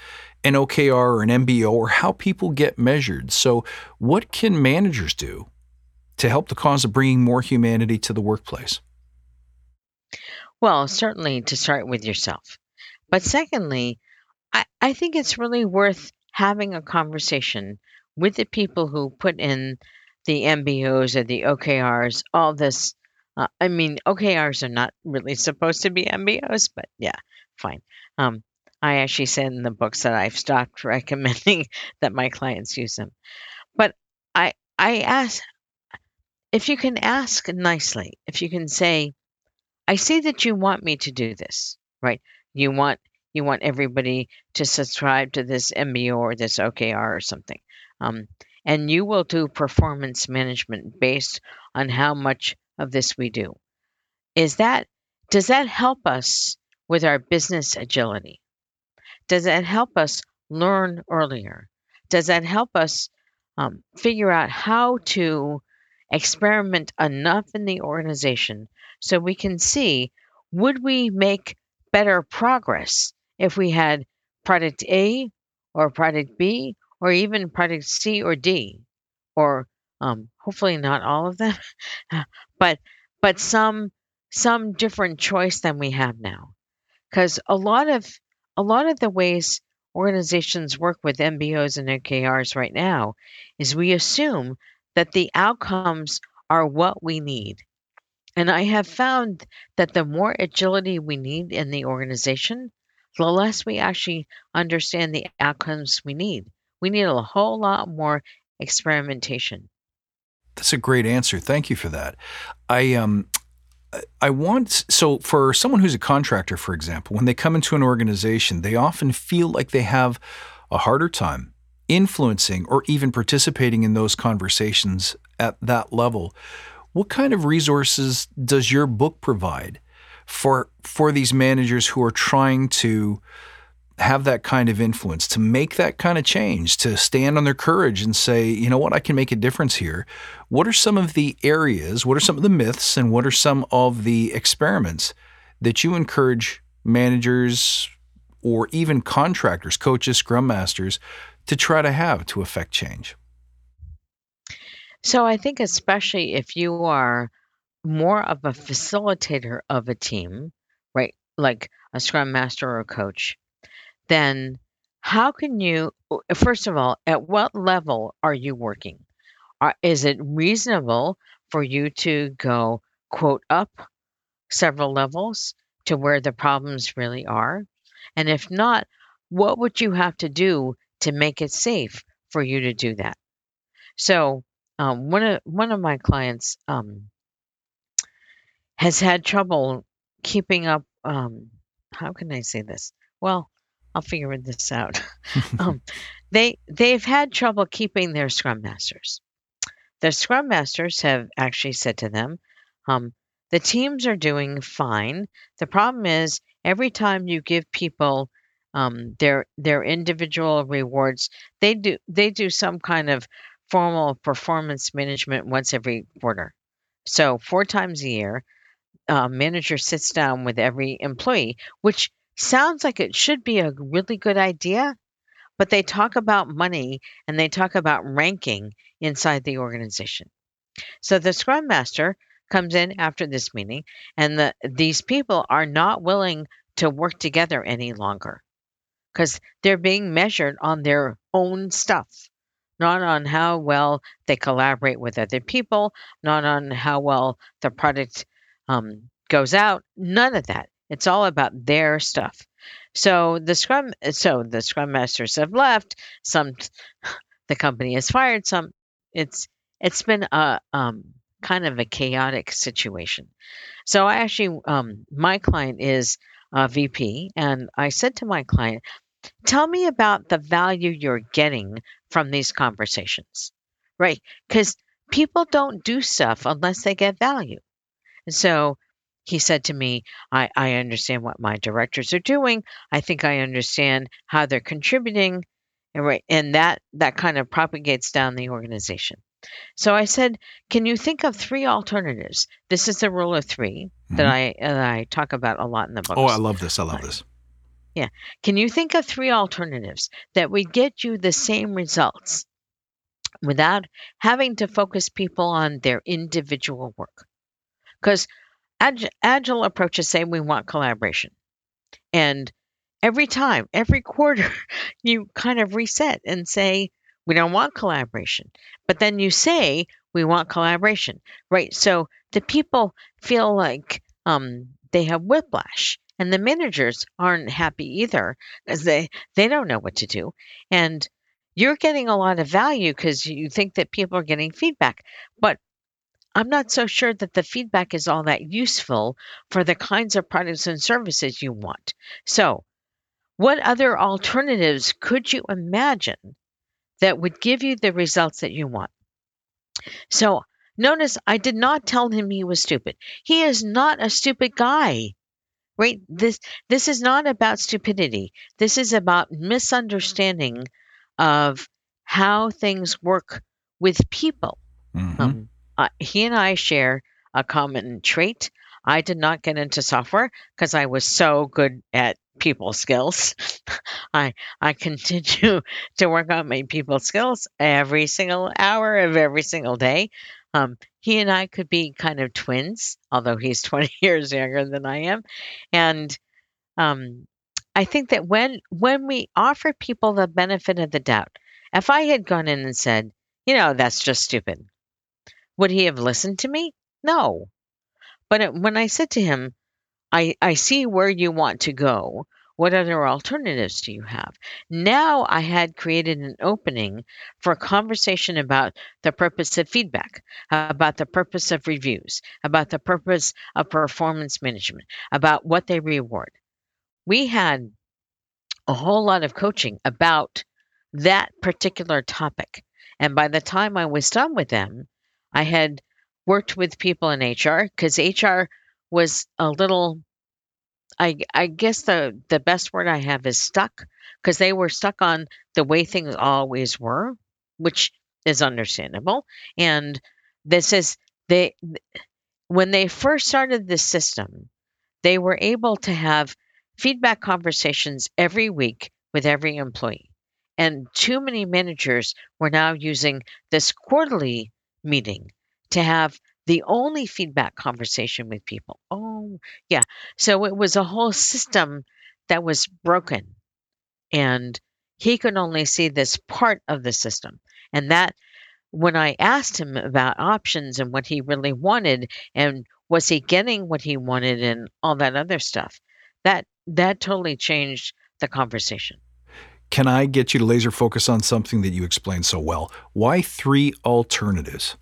[0.45, 3.31] an OKR or an MBO or how people get measured.
[3.31, 3.65] So,
[3.99, 5.47] what can managers do
[6.17, 8.81] to help the cause of bringing more humanity to the workplace?
[10.61, 12.59] Well, certainly to start with yourself.
[13.11, 13.99] But secondly,
[14.53, 17.79] I, I think it's really worth having a conversation
[18.17, 19.79] with the people who put in
[20.27, 22.95] the MBOs or the OKRs, all this.
[23.37, 27.17] Uh, I mean, OKRs are not really supposed to be MBOs, but yeah,
[27.57, 27.83] fine.
[28.19, 28.43] Um,
[28.81, 31.67] I actually said in the books that I've stopped recommending
[32.01, 33.11] that my clients use them.
[33.75, 33.95] But
[34.35, 35.43] I I ask
[36.51, 39.15] if you can ask nicely, if you can say,
[39.87, 42.21] I see that you want me to do this, right?
[42.55, 43.01] You want
[43.33, 47.61] you want everybody to subscribe to this MBO or this OKR or something,
[48.01, 48.29] um,
[48.65, 51.41] and you will do performance management based
[51.75, 53.55] on how much of this we do.
[54.35, 54.87] Is that
[55.31, 56.57] does that help us
[56.89, 58.41] with our business agility?
[59.29, 61.69] Does that help us learn earlier?
[62.11, 63.09] Does that help us
[63.57, 65.63] um, figure out how to
[66.11, 68.69] experiment enough in the organization
[69.03, 70.11] so we can see
[70.53, 71.57] would we make
[71.93, 74.05] better progress if we had
[74.45, 75.29] product A
[75.75, 78.81] or product B or even product C or D
[79.37, 79.67] or
[80.01, 81.55] um, hopefully not all of them
[82.59, 82.79] but
[83.21, 83.91] but some
[84.31, 86.55] some different choice than we have now
[87.11, 88.07] because a lot of
[88.57, 89.61] a lot of the ways
[89.95, 93.15] organizations work with MBOs and OKRs right now
[93.59, 94.57] is we assume
[94.95, 97.57] that the outcomes are what we need.
[98.37, 99.45] And I have found
[99.77, 102.73] that the more agility we need in the organization,
[103.19, 106.47] the less we actually understand the outcomes we need.
[106.81, 108.23] We need a whole lot more
[108.59, 109.69] experimentation.
[110.55, 111.39] That's a great answer.
[111.39, 112.17] Thank you for that.
[112.69, 113.27] I um
[114.21, 117.83] I want so for someone who's a contractor, for example, when they come into an
[117.83, 120.19] organization, they often feel like they have
[120.71, 121.53] a harder time
[121.89, 126.35] influencing or even participating in those conversations at that level.
[126.93, 129.81] What kind of resources does your book provide
[130.27, 133.21] for for these managers who are trying to
[133.99, 137.55] have that kind of influence, to make that kind of change, to stand on their
[137.55, 140.07] courage and say, you know what, I can make a difference here.
[140.49, 143.31] What are some of the areas, what are some of the myths, and what are
[143.31, 145.15] some of the experiments
[145.61, 147.89] that you encourage managers
[148.43, 150.99] or even contractors, coaches, scrum masters
[151.47, 153.15] to try to have to affect change?
[155.05, 157.31] So I think, especially if you are
[157.85, 160.53] more of a facilitator of a team,
[160.95, 161.15] right?
[161.37, 163.37] Like a scrum master or a coach,
[164.09, 164.59] then
[165.01, 165.93] how can you,
[166.35, 169.01] first of all, at what level are you working?
[169.61, 171.19] Are, is it reasonable
[171.51, 173.71] for you to go, quote, up
[174.51, 175.55] several levels
[175.87, 177.65] to where the problems really are?
[178.15, 178.87] And if not,
[179.31, 183.17] what would you have to do to make it safe for you to do that?
[183.97, 184.45] So,
[184.79, 187.09] um, one of one of my clients um,
[188.77, 189.85] has had trouble
[190.23, 190.85] keeping up.
[191.05, 191.51] Um,
[191.93, 192.93] how can I say this?
[193.21, 193.51] Well,
[193.95, 195.03] I'll figure this out.
[195.59, 195.83] um,
[196.31, 199.21] they they've had trouble keeping their scrum masters.
[200.01, 202.39] The scrum masters have actually said to them,
[202.89, 203.13] um,
[203.51, 205.29] "The teams are doing fine.
[205.59, 208.31] The problem is every time you give people
[208.75, 211.31] um, their their individual rewards,
[211.61, 213.27] they do they do some kind of
[213.73, 216.55] formal performance management once every quarter.
[217.07, 218.45] So four times a year,
[219.09, 224.19] uh, manager sits down with every employee, which sounds like it should be a really
[224.19, 224.95] good idea,
[225.59, 230.31] but they talk about money and they talk about ranking inside the organization.
[231.01, 232.17] So the scrum master
[232.51, 233.85] comes in after this meeting
[234.17, 238.43] and the, these people are not willing to work together any longer
[239.13, 242.09] because they're being measured on their own stuff,
[242.83, 248.27] not on how well they collaborate with other people, not on how well the product
[248.69, 250.69] um, goes out, none of that.
[250.91, 252.39] It's all about their stuff.
[252.95, 256.53] So the scrum so the scrum masters have left, some
[257.49, 258.73] the company has fired some.
[259.15, 259.49] It's
[259.81, 261.05] it's been a um,
[261.41, 263.29] kind of a chaotic situation.
[263.87, 266.19] So I actually um, my client is
[266.53, 268.83] a VP and I said to my client,
[269.47, 271.79] "Tell me about the value you're getting
[272.11, 273.53] from these conversations."
[273.99, 274.21] Right?
[274.49, 274.77] Cuz
[275.11, 277.61] people don't do stuff unless they get value.
[278.27, 278.79] And so
[279.25, 282.65] he said to me, I, I understand what my directors are doing.
[282.91, 285.45] I think I understand how they're contributing.
[285.95, 289.23] And right and that that kind of propagates down the organization.
[289.77, 290.39] So I said,
[290.71, 292.47] Can you think of three alternatives?
[292.71, 294.31] This is the rule of 3 that Mhm.
[294.31, 296.17] I that I talk about a lot in the book.
[296.17, 296.79] Oh, I love this.
[296.79, 297.25] I love this.
[298.43, 302.47] Can you think of three alternatives that would get you the same results
[303.43, 303.85] without
[304.19, 307.27] having to focus people on their individual work?
[308.01, 308.29] Because
[308.81, 311.33] ag- agile approaches say we want collaboration.
[312.13, 312.51] And
[313.03, 314.51] every time, every quarter,
[315.03, 316.91] you kind of reset and say,
[317.27, 318.51] we don't want collaboration.
[318.87, 321.73] But then you say, we want collaboration, right?
[321.75, 325.99] So the people feel like um, they have whiplash.
[326.23, 330.35] And the managers aren't happy either because they, they don't know what to do.
[330.71, 331.05] And
[331.57, 335.05] you're getting a lot of value because you think that people are getting feedback.
[335.41, 335.59] But
[336.33, 339.17] I'm not so sure that the feedback is all that useful
[339.51, 341.93] for the kinds of products and services you want.
[342.25, 342.63] So,
[343.37, 346.37] what other alternatives could you imagine
[347.01, 348.93] that would give you the results that you want?
[350.09, 350.43] So,
[350.77, 352.97] notice I did not tell him he was stupid.
[353.25, 355.15] He is not a stupid guy.
[355.83, 356.01] Right?
[356.09, 358.33] This this is not about stupidity.
[358.59, 360.65] This is about misunderstanding
[361.19, 361.69] of
[362.05, 363.43] how things work
[363.81, 364.59] with people.
[364.97, 365.21] Mhm.
[365.21, 367.03] Um, uh, he and I share
[367.35, 368.51] a common trait.
[368.85, 373.35] I did not get into software because I was so good at people skills.
[374.15, 375.61] I I continue
[375.99, 380.11] to work on my people skills every single hour of every single day.
[380.55, 384.87] Um, he and I could be kind of twins, although he's 20 years younger than
[384.87, 385.23] I am,
[385.73, 386.17] and
[386.77, 387.27] um,
[387.75, 391.37] I think that when when we offer people the benefit of the doubt,
[391.73, 393.13] if I had gone in and said,
[393.47, 394.65] you know, that's just stupid,
[395.57, 396.73] would he have listened to me?
[397.03, 397.49] No.
[398.29, 399.55] But it, when I said to him,
[400.13, 402.27] I, I see where you want to go.
[402.57, 404.37] What other alternatives do you have?
[404.69, 407.05] Now I had created an opening
[407.39, 412.79] for a conversation about the purpose of feedback, about the purpose of reviews, about the
[412.79, 416.31] purpose of performance management, about what they reward.
[417.07, 417.73] We had
[418.69, 420.45] a whole lot of coaching about
[420.93, 422.65] that particular topic.
[423.01, 424.89] And by the time I was done with them,
[425.33, 425.81] I had
[426.27, 428.45] worked with people in HR because HR
[428.91, 430.03] was a little
[431.03, 433.87] I I guess the the best word I have is stuck
[434.23, 437.15] because they were stuck on the way things always were,
[437.57, 437.93] which
[438.25, 439.27] is understandable.
[439.59, 440.01] And
[440.45, 440.97] this is
[441.29, 441.57] they
[442.47, 444.49] when they first started this system,
[445.03, 446.37] they were able to have
[446.79, 450.11] feedback conversations every week with every employee.
[450.57, 454.53] And too many managers were now using this quarterly
[454.85, 455.33] meeting
[455.71, 458.81] to have the only feedback conversation with people.
[458.91, 459.83] Oh, yeah.
[460.19, 461.85] So it was a whole system
[462.29, 463.35] that was broken.
[464.13, 464.59] And
[464.99, 467.41] he could only see this part of the system.
[467.73, 468.15] And that
[468.71, 473.69] when I asked him about options and what he really wanted and was he getting
[473.69, 475.81] what he wanted and all that other stuff,
[476.25, 478.99] that that totally changed the conversation.
[479.71, 482.71] Can I get you to laser focus on something that you explained so well?
[482.93, 484.77] Why three alternatives?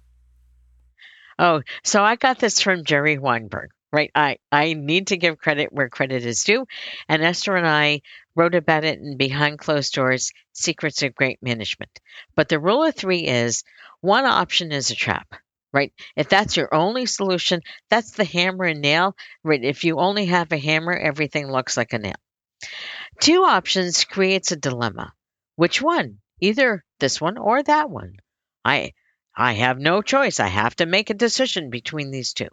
[1.41, 4.11] Oh, so I got this from Jerry Weinberg, right?
[4.15, 6.67] I, I need to give credit where credit is due.
[7.09, 8.03] And Esther and I
[8.37, 11.99] wrote about it in Behind Closed Doors Secrets of Great Management.
[12.37, 13.65] But the rule of three is
[14.03, 15.35] one option is a trap,
[15.73, 15.95] right?
[16.15, 19.65] If that's your only solution, that's the hammer and nail, right?
[19.65, 22.21] If you only have a hammer, everything looks like a nail.
[23.19, 25.15] Two options creates a dilemma.
[25.57, 26.19] Which one?
[26.39, 28.17] Either this one or that one.
[28.63, 28.93] I
[29.41, 30.39] I have no choice.
[30.39, 32.51] I have to make a decision between these two.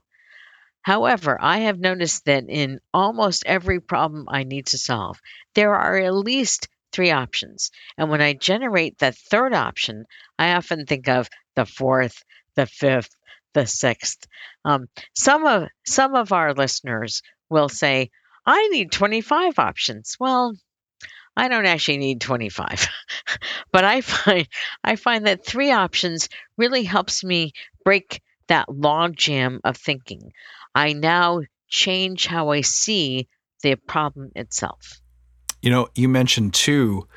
[0.82, 5.20] However, I have noticed that in almost every problem I need to solve,
[5.54, 7.72] there are at least three options.
[7.98, 10.06] And when I generate the third option,
[10.40, 12.24] I often think of the fourth,
[12.56, 13.14] the fifth,
[13.52, 14.26] the sixth.
[14.64, 18.12] Um, some of some of our listeners will say,
[18.46, 20.56] "I need 25 options." Well,
[21.38, 22.88] I don't actually need 25,
[23.72, 24.48] but I find
[24.84, 27.54] I find that three options really helps me
[27.86, 30.32] break that log jam of thinking.
[30.74, 33.28] I now change how I see
[33.62, 35.00] the problem itself.
[35.62, 37.08] You know, you mentioned too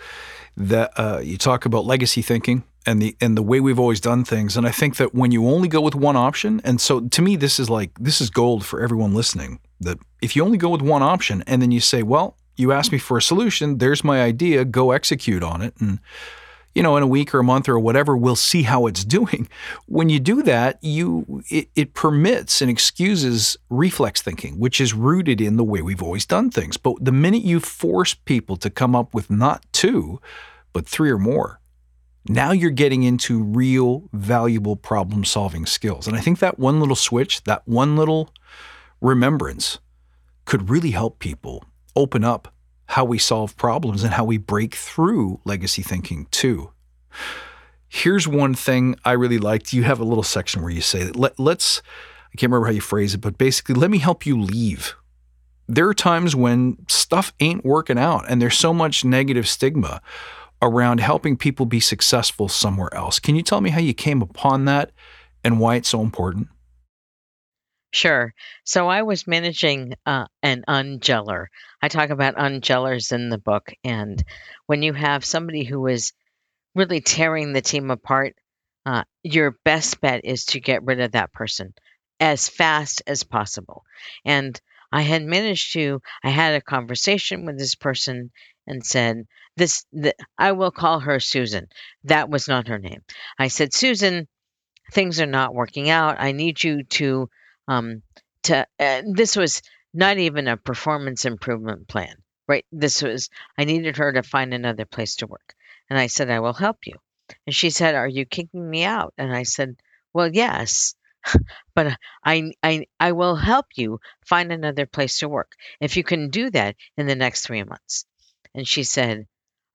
[0.57, 4.25] that uh, you talk about legacy thinking and the and the way we've always done
[4.25, 7.23] things, and I think that when you only go with one option, and so to
[7.23, 9.61] me, this is like this is gold for everyone listening.
[9.81, 12.93] That if you only go with one option, and then you say, well, you asked
[12.93, 16.01] me for a solution, there's my idea, go execute on it, and
[16.75, 19.49] you know, in a week or a month or whatever, we'll see how it's doing.
[19.87, 25.41] When you do that, you it, it, permits and excuses reflex thinking, which is rooted
[25.41, 26.77] in the way we've always done things.
[26.77, 30.21] But the minute you force people to come up with not two,
[30.73, 31.61] but three or more,
[32.29, 36.07] now you're getting into real valuable problem solving skills.
[36.07, 38.33] And I think that one little switch, that one little
[39.01, 39.79] remembrance
[40.45, 41.65] could really help people
[41.97, 42.53] open up
[42.87, 46.73] how we solve problems and how we break through legacy thinking too.
[47.89, 49.73] Here's one thing I really liked.
[49.73, 51.83] You have a little section where you say let, let's,
[52.33, 54.95] I can't remember how you phrase it, but basically, let me help you leave.
[55.69, 60.03] There are times when stuff ain't working out and there's so much negative stigma
[60.61, 63.19] around helping people be successful somewhere else.
[63.19, 64.91] Can you tell me how you came upon that
[65.45, 66.49] and why it's so important?
[67.93, 68.35] Sure.
[68.65, 71.47] So I was managing uh, an unjeller.
[71.83, 73.73] I talk about unjellers in the book.
[73.85, 74.23] And
[74.67, 76.13] when you have somebody who is
[76.75, 78.37] really tearing the team apart,
[78.87, 81.75] uh, your best bet is to get rid of that person
[82.21, 83.85] as fast as possible.
[84.25, 84.61] And
[84.93, 88.31] I had managed to, I had a conversation with this person
[88.67, 89.27] and said,
[89.57, 91.69] this, the, I will call her Susan.
[92.05, 93.03] That was not her name.
[93.39, 94.29] I said, Susan,
[94.93, 96.17] things are not working out.
[96.21, 97.29] I need you to
[97.71, 98.03] um,
[98.43, 99.63] to uh, this was
[99.95, 102.17] not even a performance improvement plan,
[102.49, 102.67] right?
[102.73, 105.55] This was I needed her to find another place to work,
[105.89, 106.95] and I said I will help you.
[107.47, 109.77] And she said, "Are you kicking me out?" And I said,
[110.13, 110.95] "Well, yes."
[111.75, 116.31] but I, I I will help you find another place to work if you can
[116.31, 118.05] do that in the next three months.
[118.53, 119.29] And she said,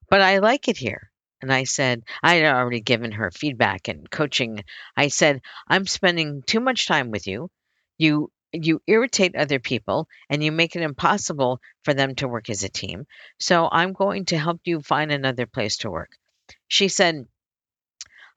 [0.09, 4.09] "But I like it here." And I said, I had already given her feedback and
[4.09, 4.63] coaching.
[4.97, 7.51] I said, I'm spending too much time with you.
[7.97, 12.63] You you irritate other people and you make it impossible for them to work as
[12.63, 13.05] a team.
[13.39, 16.11] So I'm going to help you find another place to work.
[16.67, 17.27] She said,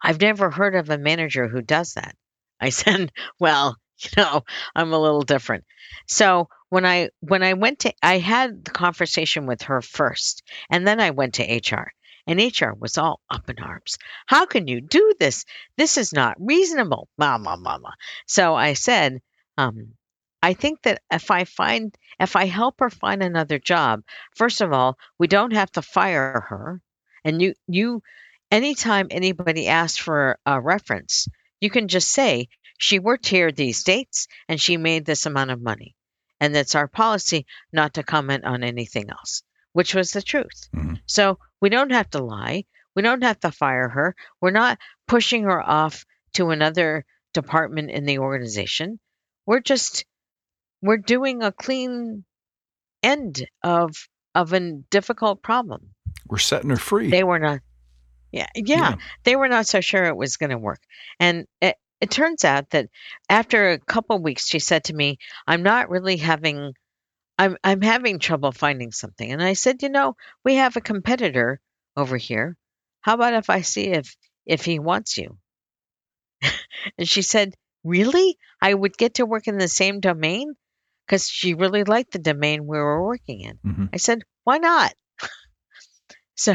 [0.02, 2.16] I've never heard of a manager who does that.
[2.60, 4.44] I said, well, you know,
[4.74, 5.64] I'm a little different.
[6.06, 10.86] So when I when I went to I had the conversation with her first and
[10.86, 11.92] then I went to HR.
[12.26, 13.96] And HR was all up in arms.
[14.26, 15.46] How can you do this?
[15.78, 17.94] This is not reasonable, mama, mama.
[18.26, 19.22] So I said,
[19.58, 19.94] um,
[20.40, 24.02] I think that if I find if I help her find another job,
[24.36, 26.80] first of all, we don't have to fire her.
[27.24, 28.02] And you you
[28.50, 31.26] anytime anybody asks for a reference,
[31.60, 32.48] you can just say
[32.78, 35.96] she worked here these dates and she made this amount of money.
[36.40, 39.42] And that's our policy not to comment on anything else,
[39.72, 40.68] which was the truth.
[40.74, 40.94] Mm-hmm.
[41.06, 42.64] So we don't have to lie.
[42.94, 44.14] We don't have to fire her.
[44.40, 44.78] We're not
[45.08, 47.04] pushing her off to another
[47.34, 49.00] department in the organization.
[49.48, 50.04] We're just
[50.82, 52.26] we're doing a clean
[53.02, 53.96] end of
[54.34, 55.94] of a difficult problem.
[56.28, 57.10] We're setting her free.
[57.10, 57.60] They were not
[58.30, 58.94] yeah, yeah, yeah.
[59.24, 60.80] They were not so sure it was going to work.
[61.18, 62.90] And it, it turns out that
[63.30, 66.74] after a couple weeks she said to me, "I'm not really having
[67.38, 71.58] I'm I'm having trouble finding something." And I said, "You know, we have a competitor
[71.96, 72.54] over here.
[73.00, 75.38] How about if I see if if he wants you?"
[76.98, 78.36] and she said, "Really?
[78.60, 80.54] I would get to work in the same domain?"
[81.06, 83.58] Because she really liked the domain we were working in.
[83.62, 84.94] hmm I said, "Why not?"
[86.34, 86.54] So,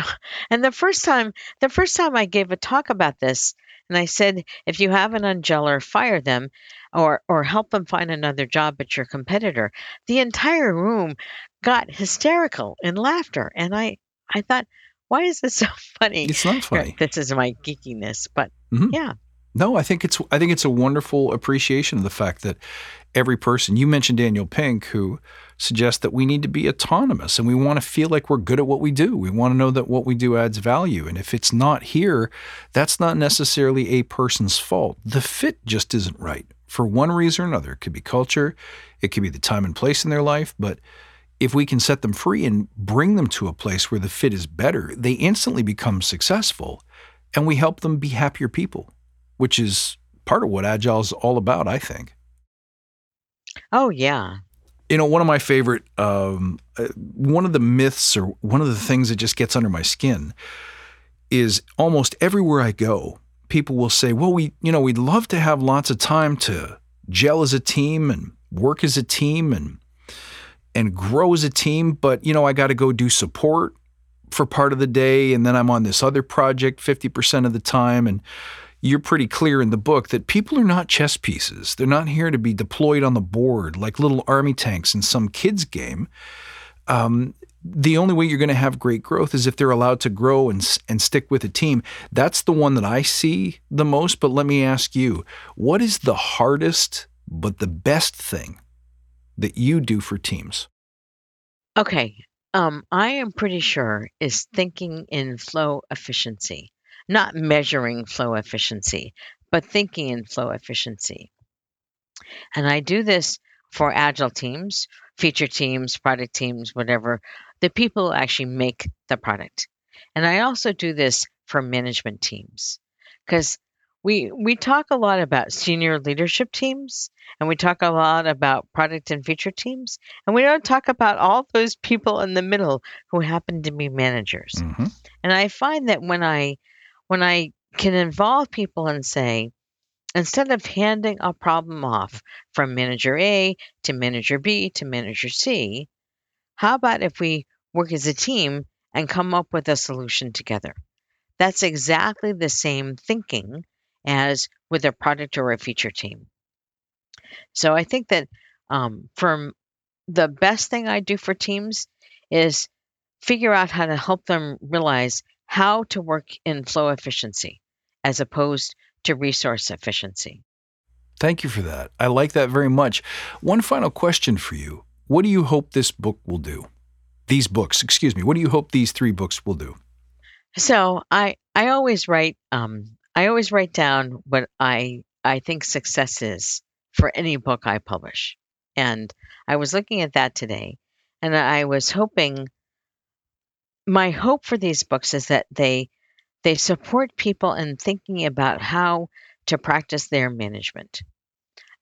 [0.50, 3.54] and the first time, the first time I gave a talk about this,
[3.90, 6.50] and I said, if you have an unjeller, fire them,
[6.94, 9.72] or or help them find another job at your competitor.
[10.08, 11.16] The entire room
[11.64, 13.98] got hysterical in laughter, and I
[14.34, 14.68] I thought,
[15.10, 15.66] why is this so
[16.00, 16.26] funny?
[16.26, 16.96] It's not funny.
[16.98, 18.90] This is my geekiness, but Mhm.
[18.94, 19.14] yeah,
[19.56, 22.58] No, I think it's I think it's a wonderful appreciation of the fact that
[23.14, 25.20] every person you mentioned Daniel Pink who
[25.58, 28.60] suggests that we need to be autonomous and we want to feel like we're good
[28.60, 29.16] at what we do.
[29.16, 32.32] We want to know that what we do adds value and if it's not here,
[32.74, 34.98] that's not necessarily a person's fault.
[35.06, 37.74] The fit just isn't right for one reason or another.
[37.74, 38.56] It could be culture,
[39.02, 40.80] it could be the time and place in their life, but
[41.40, 44.34] if we can set them free and bring them to a place where the fit
[44.34, 46.82] is better, they instantly become successful
[47.36, 48.92] and we help them be happier people
[49.44, 52.16] which is part of what agile is all about, I think.
[53.74, 54.38] oh yeah,
[54.90, 58.68] You know, one of my favorite, um, uh, one of the myths or one of
[58.68, 60.34] the things that just gets under my skin
[61.30, 63.20] is almost everywhere I go,
[63.50, 66.78] people will say, "Well, we, you know, we'd love to have lots of time to
[67.10, 69.78] gel as a team and work as a team and
[70.74, 73.74] and grow as a team, but you know, I got to go do support
[74.32, 77.60] for part of the day, and then I'm on this other project 50% of the
[77.60, 78.22] time, and
[78.84, 81.74] you're pretty clear in the book that people are not chess pieces.
[81.74, 85.30] They're not here to be deployed on the board like little army tanks in some
[85.30, 86.10] kid's game.
[86.90, 90.10] Um, the only way you're going to have great growth is if they're allowed to
[90.10, 91.82] grow and, and stick with a team.
[92.12, 94.20] That's the one that I see the most.
[94.20, 95.24] But let me ask you
[95.56, 98.60] what is the hardest but the best thing
[99.38, 100.68] that you do for teams?
[101.78, 102.16] okay.
[102.54, 106.73] Um, I am pretty sure is thinking in flow efficiency,
[107.08, 109.14] not measuring flow efficiency,
[109.52, 111.32] but thinking in flow efficiency.
[112.56, 113.40] And I do this
[113.72, 114.88] for agile teams,
[115.18, 117.22] feature teams, product teams, whatever,
[117.62, 119.68] the people who actually make the product.
[120.16, 122.80] And I also do this for management teams
[123.26, 123.58] because
[124.04, 128.68] we we talk a lot about senior leadership teams and we talk a lot about
[128.74, 129.98] product and feature teams
[130.28, 133.90] and we don't talk about all those people in the middle who happen to be
[133.90, 134.54] managers.
[134.58, 134.86] Mm-hmm.
[135.24, 136.58] And I find that when I
[137.14, 139.52] when I can involve people and say,
[140.16, 145.88] instead of handing a problem off from manager A to manager B to manager C,
[146.56, 150.74] how about if we work as a team and come up with a solution together?
[151.38, 153.64] That's exactly the same thinking
[154.08, 156.26] as with a product or a feature team.
[157.54, 158.28] So I think that
[158.72, 159.54] um, from
[160.08, 161.86] the best thing I do for teams
[162.32, 162.68] is
[163.22, 167.62] figure out how to help them realize how to work in flow efficiency
[168.04, 170.44] as opposed to resource efficiency.
[171.20, 171.92] Thank you for that.
[172.00, 173.04] I like that very much.
[173.42, 174.84] One final question for you.
[175.08, 176.68] What do you hope this book will do?
[177.28, 178.24] These books, excuse me.
[178.24, 179.76] What do you hope these three books will do?
[180.58, 182.86] So I I always write um
[183.16, 188.38] I always write down what I I think success is for any book I publish.
[188.76, 189.14] And
[189.48, 190.78] I was looking at that today
[191.22, 192.50] and I was hoping
[193.88, 195.90] my hope for these books is that they
[196.44, 199.10] they support people in thinking about how
[199.46, 201.02] to practice their management.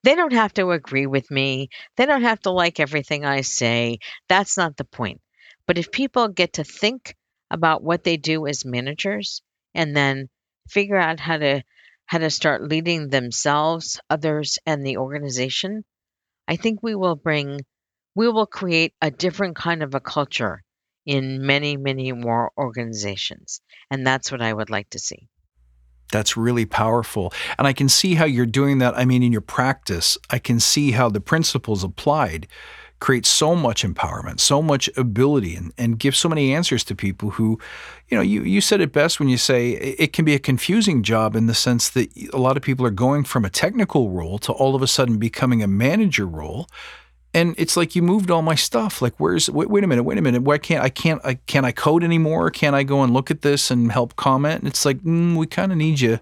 [0.03, 1.69] They don't have to agree with me.
[1.95, 3.99] They don't have to like everything I say.
[4.27, 5.21] That's not the point.
[5.67, 7.15] But if people get to think
[7.49, 9.41] about what they do as managers
[9.75, 10.29] and then
[10.69, 11.63] figure out how to
[12.05, 15.85] how to start leading themselves, others and the organization,
[16.47, 17.61] I think we will bring
[18.15, 20.63] we will create a different kind of a culture
[21.05, 23.61] in many many more organizations.
[23.89, 25.27] And that's what I would like to see.
[26.11, 27.33] That's really powerful.
[27.57, 28.97] And I can see how you're doing that.
[28.97, 32.47] I mean, in your practice, I can see how the principles applied
[33.01, 37.31] create so much empowerment, so much ability, and, and give so many answers to people
[37.31, 37.59] who,
[38.07, 41.01] you know, you, you said it best when you say it can be a confusing
[41.01, 44.37] job in the sense that a lot of people are going from a technical role
[44.37, 46.67] to all of a sudden becoming a manager role.
[47.33, 49.01] And it's like you moved all my stuff.
[49.01, 50.41] Like, where's wait, wait a minute, wait a minute.
[50.41, 52.51] Why can't I can't I can I code anymore?
[52.51, 54.59] Can I go and look at this and help comment?
[54.59, 56.19] And it's like mm, we kind of need you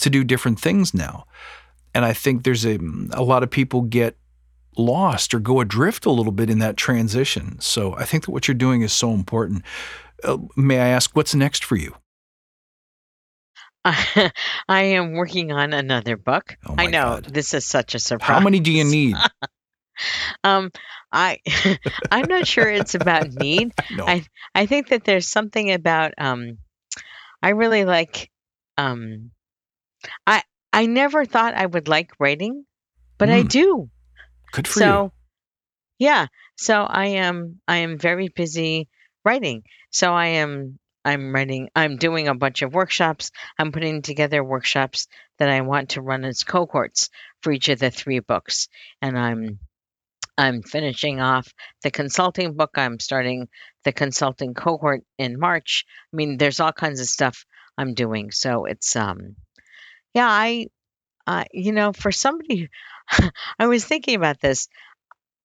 [0.00, 1.26] to do different things now.
[1.94, 2.78] And I think there's a
[3.12, 4.16] a lot of people get
[4.76, 7.60] lost or go adrift a little bit in that transition.
[7.60, 9.62] So I think that what you're doing is so important.
[10.24, 11.94] Uh, may I ask what's next for you?
[13.84, 14.32] I
[14.68, 16.56] am working on another book.
[16.66, 17.24] Oh I know God.
[17.26, 18.26] this is such a surprise.
[18.26, 19.16] How many do you need?
[20.42, 20.70] um,
[21.12, 21.40] I
[22.10, 23.72] I'm not sure it's about need.
[23.90, 24.06] No.
[24.06, 24.24] I
[24.54, 26.58] I think that there's something about um,
[27.42, 28.30] I really like
[28.78, 29.30] um,
[30.26, 30.42] I
[30.72, 32.64] I never thought I would like writing,
[33.18, 33.90] but I Mm, do.
[34.52, 34.86] good for you.
[34.86, 35.12] So
[35.98, 36.26] yeah,
[36.56, 38.88] so I am I am very busy
[39.24, 39.64] writing.
[39.90, 43.30] So I am I'm writing I'm doing a bunch of workshops.
[43.58, 45.06] I'm putting together workshops
[45.38, 47.10] that I want to run as cohorts
[47.42, 48.68] for each of the three books.
[49.02, 49.58] And I'm
[50.36, 52.70] I'm finishing off the consulting book.
[52.76, 53.48] I'm starting
[53.84, 55.84] the consulting cohort in March.
[56.12, 57.44] I mean, there's all kinds of stuff
[57.78, 58.30] I'm doing.
[58.30, 59.36] So it's um
[60.14, 60.66] yeah, I
[61.26, 62.68] uh, you know, for somebody
[63.58, 64.68] I was thinking about this.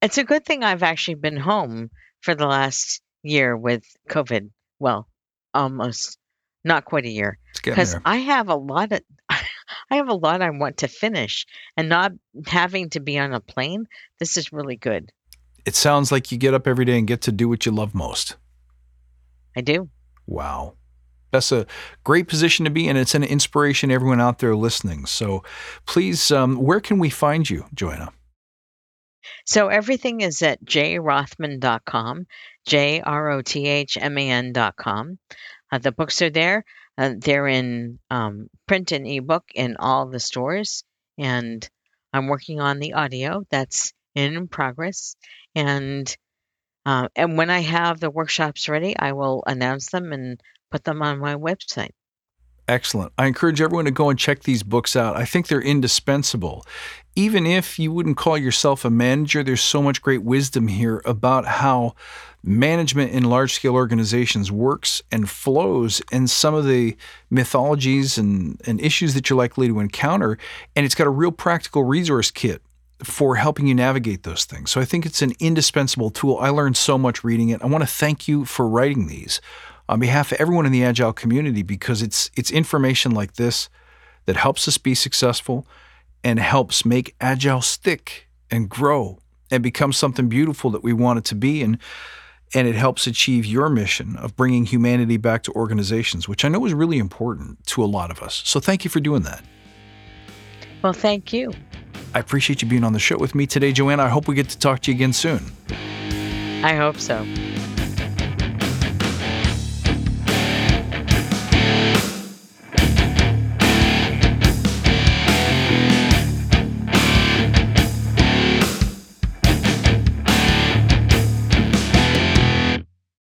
[0.02, 1.90] It's a good thing I've actually been home
[2.22, 4.50] for the last year with COVID.
[4.80, 5.08] Well,
[5.54, 6.18] almost
[6.64, 7.96] not quite a year because.
[8.06, 9.02] I have a lot of
[9.90, 11.46] I have a lot I want to finish
[11.78, 12.12] and not
[12.48, 13.86] having to be on a plane.
[14.20, 15.12] This is really good.
[15.66, 17.94] It sounds like you get up every day and get to do what you love
[17.94, 18.36] most.
[19.56, 19.90] I do.
[20.26, 20.76] Wow.
[21.32, 21.68] That's a
[22.04, 22.92] great position to be in.
[22.92, 25.06] And it's an inspiration to everyone out there listening.
[25.06, 25.44] So
[25.86, 28.12] please, um, where can we find you, Johanna?
[29.46, 32.26] So everything is at jrothman.com,
[32.66, 35.20] J R O T H M A N.com.
[35.72, 36.64] Uh, the books are there.
[37.00, 40.84] Uh, they're in um, print and ebook in all the stores.
[41.18, 41.68] And
[42.12, 45.16] I'm working on the audio that's in progress.
[45.56, 46.14] And
[46.86, 50.41] uh, and when I have the workshops ready, I will announce them and
[50.72, 51.91] put them on my website.
[52.70, 53.12] Excellent.
[53.18, 55.18] I encourage everyone to go and check these books out.
[55.18, 56.68] I think they're indispensable.
[57.16, 61.46] Even if you wouldn't call yourself a manager, there's so much great wisdom here about
[61.46, 61.96] how
[62.44, 66.96] management in large scale organizations works and flows and some of the
[67.32, 70.38] mythologies and, and issues that you're likely to encounter.
[70.76, 72.62] And it's got a real practical resource kit
[73.04, 74.70] for helping you navigate those things.
[74.70, 76.38] So I think it's an indispensable tool.
[76.40, 77.64] I learned so much reading it.
[77.64, 79.42] I want to thank you for writing these
[79.90, 83.70] on behalf of everyone in the agile community because it's it's information like this
[84.26, 85.68] that helps us be successful
[86.24, 89.18] and helps make agile stick and grow
[89.50, 91.80] and become something beautiful that we want it to be and
[92.54, 96.64] and it helps achieve your mission of bringing humanity back to organizations which I know
[96.66, 98.44] is really important to a lot of us.
[98.46, 99.44] So thank you for doing that.
[100.84, 101.52] Well, thank you.
[102.14, 104.04] I appreciate you being on the show with me today, Johanna.
[104.04, 105.42] I hope we get to talk to you again soon.
[106.64, 107.26] I hope so.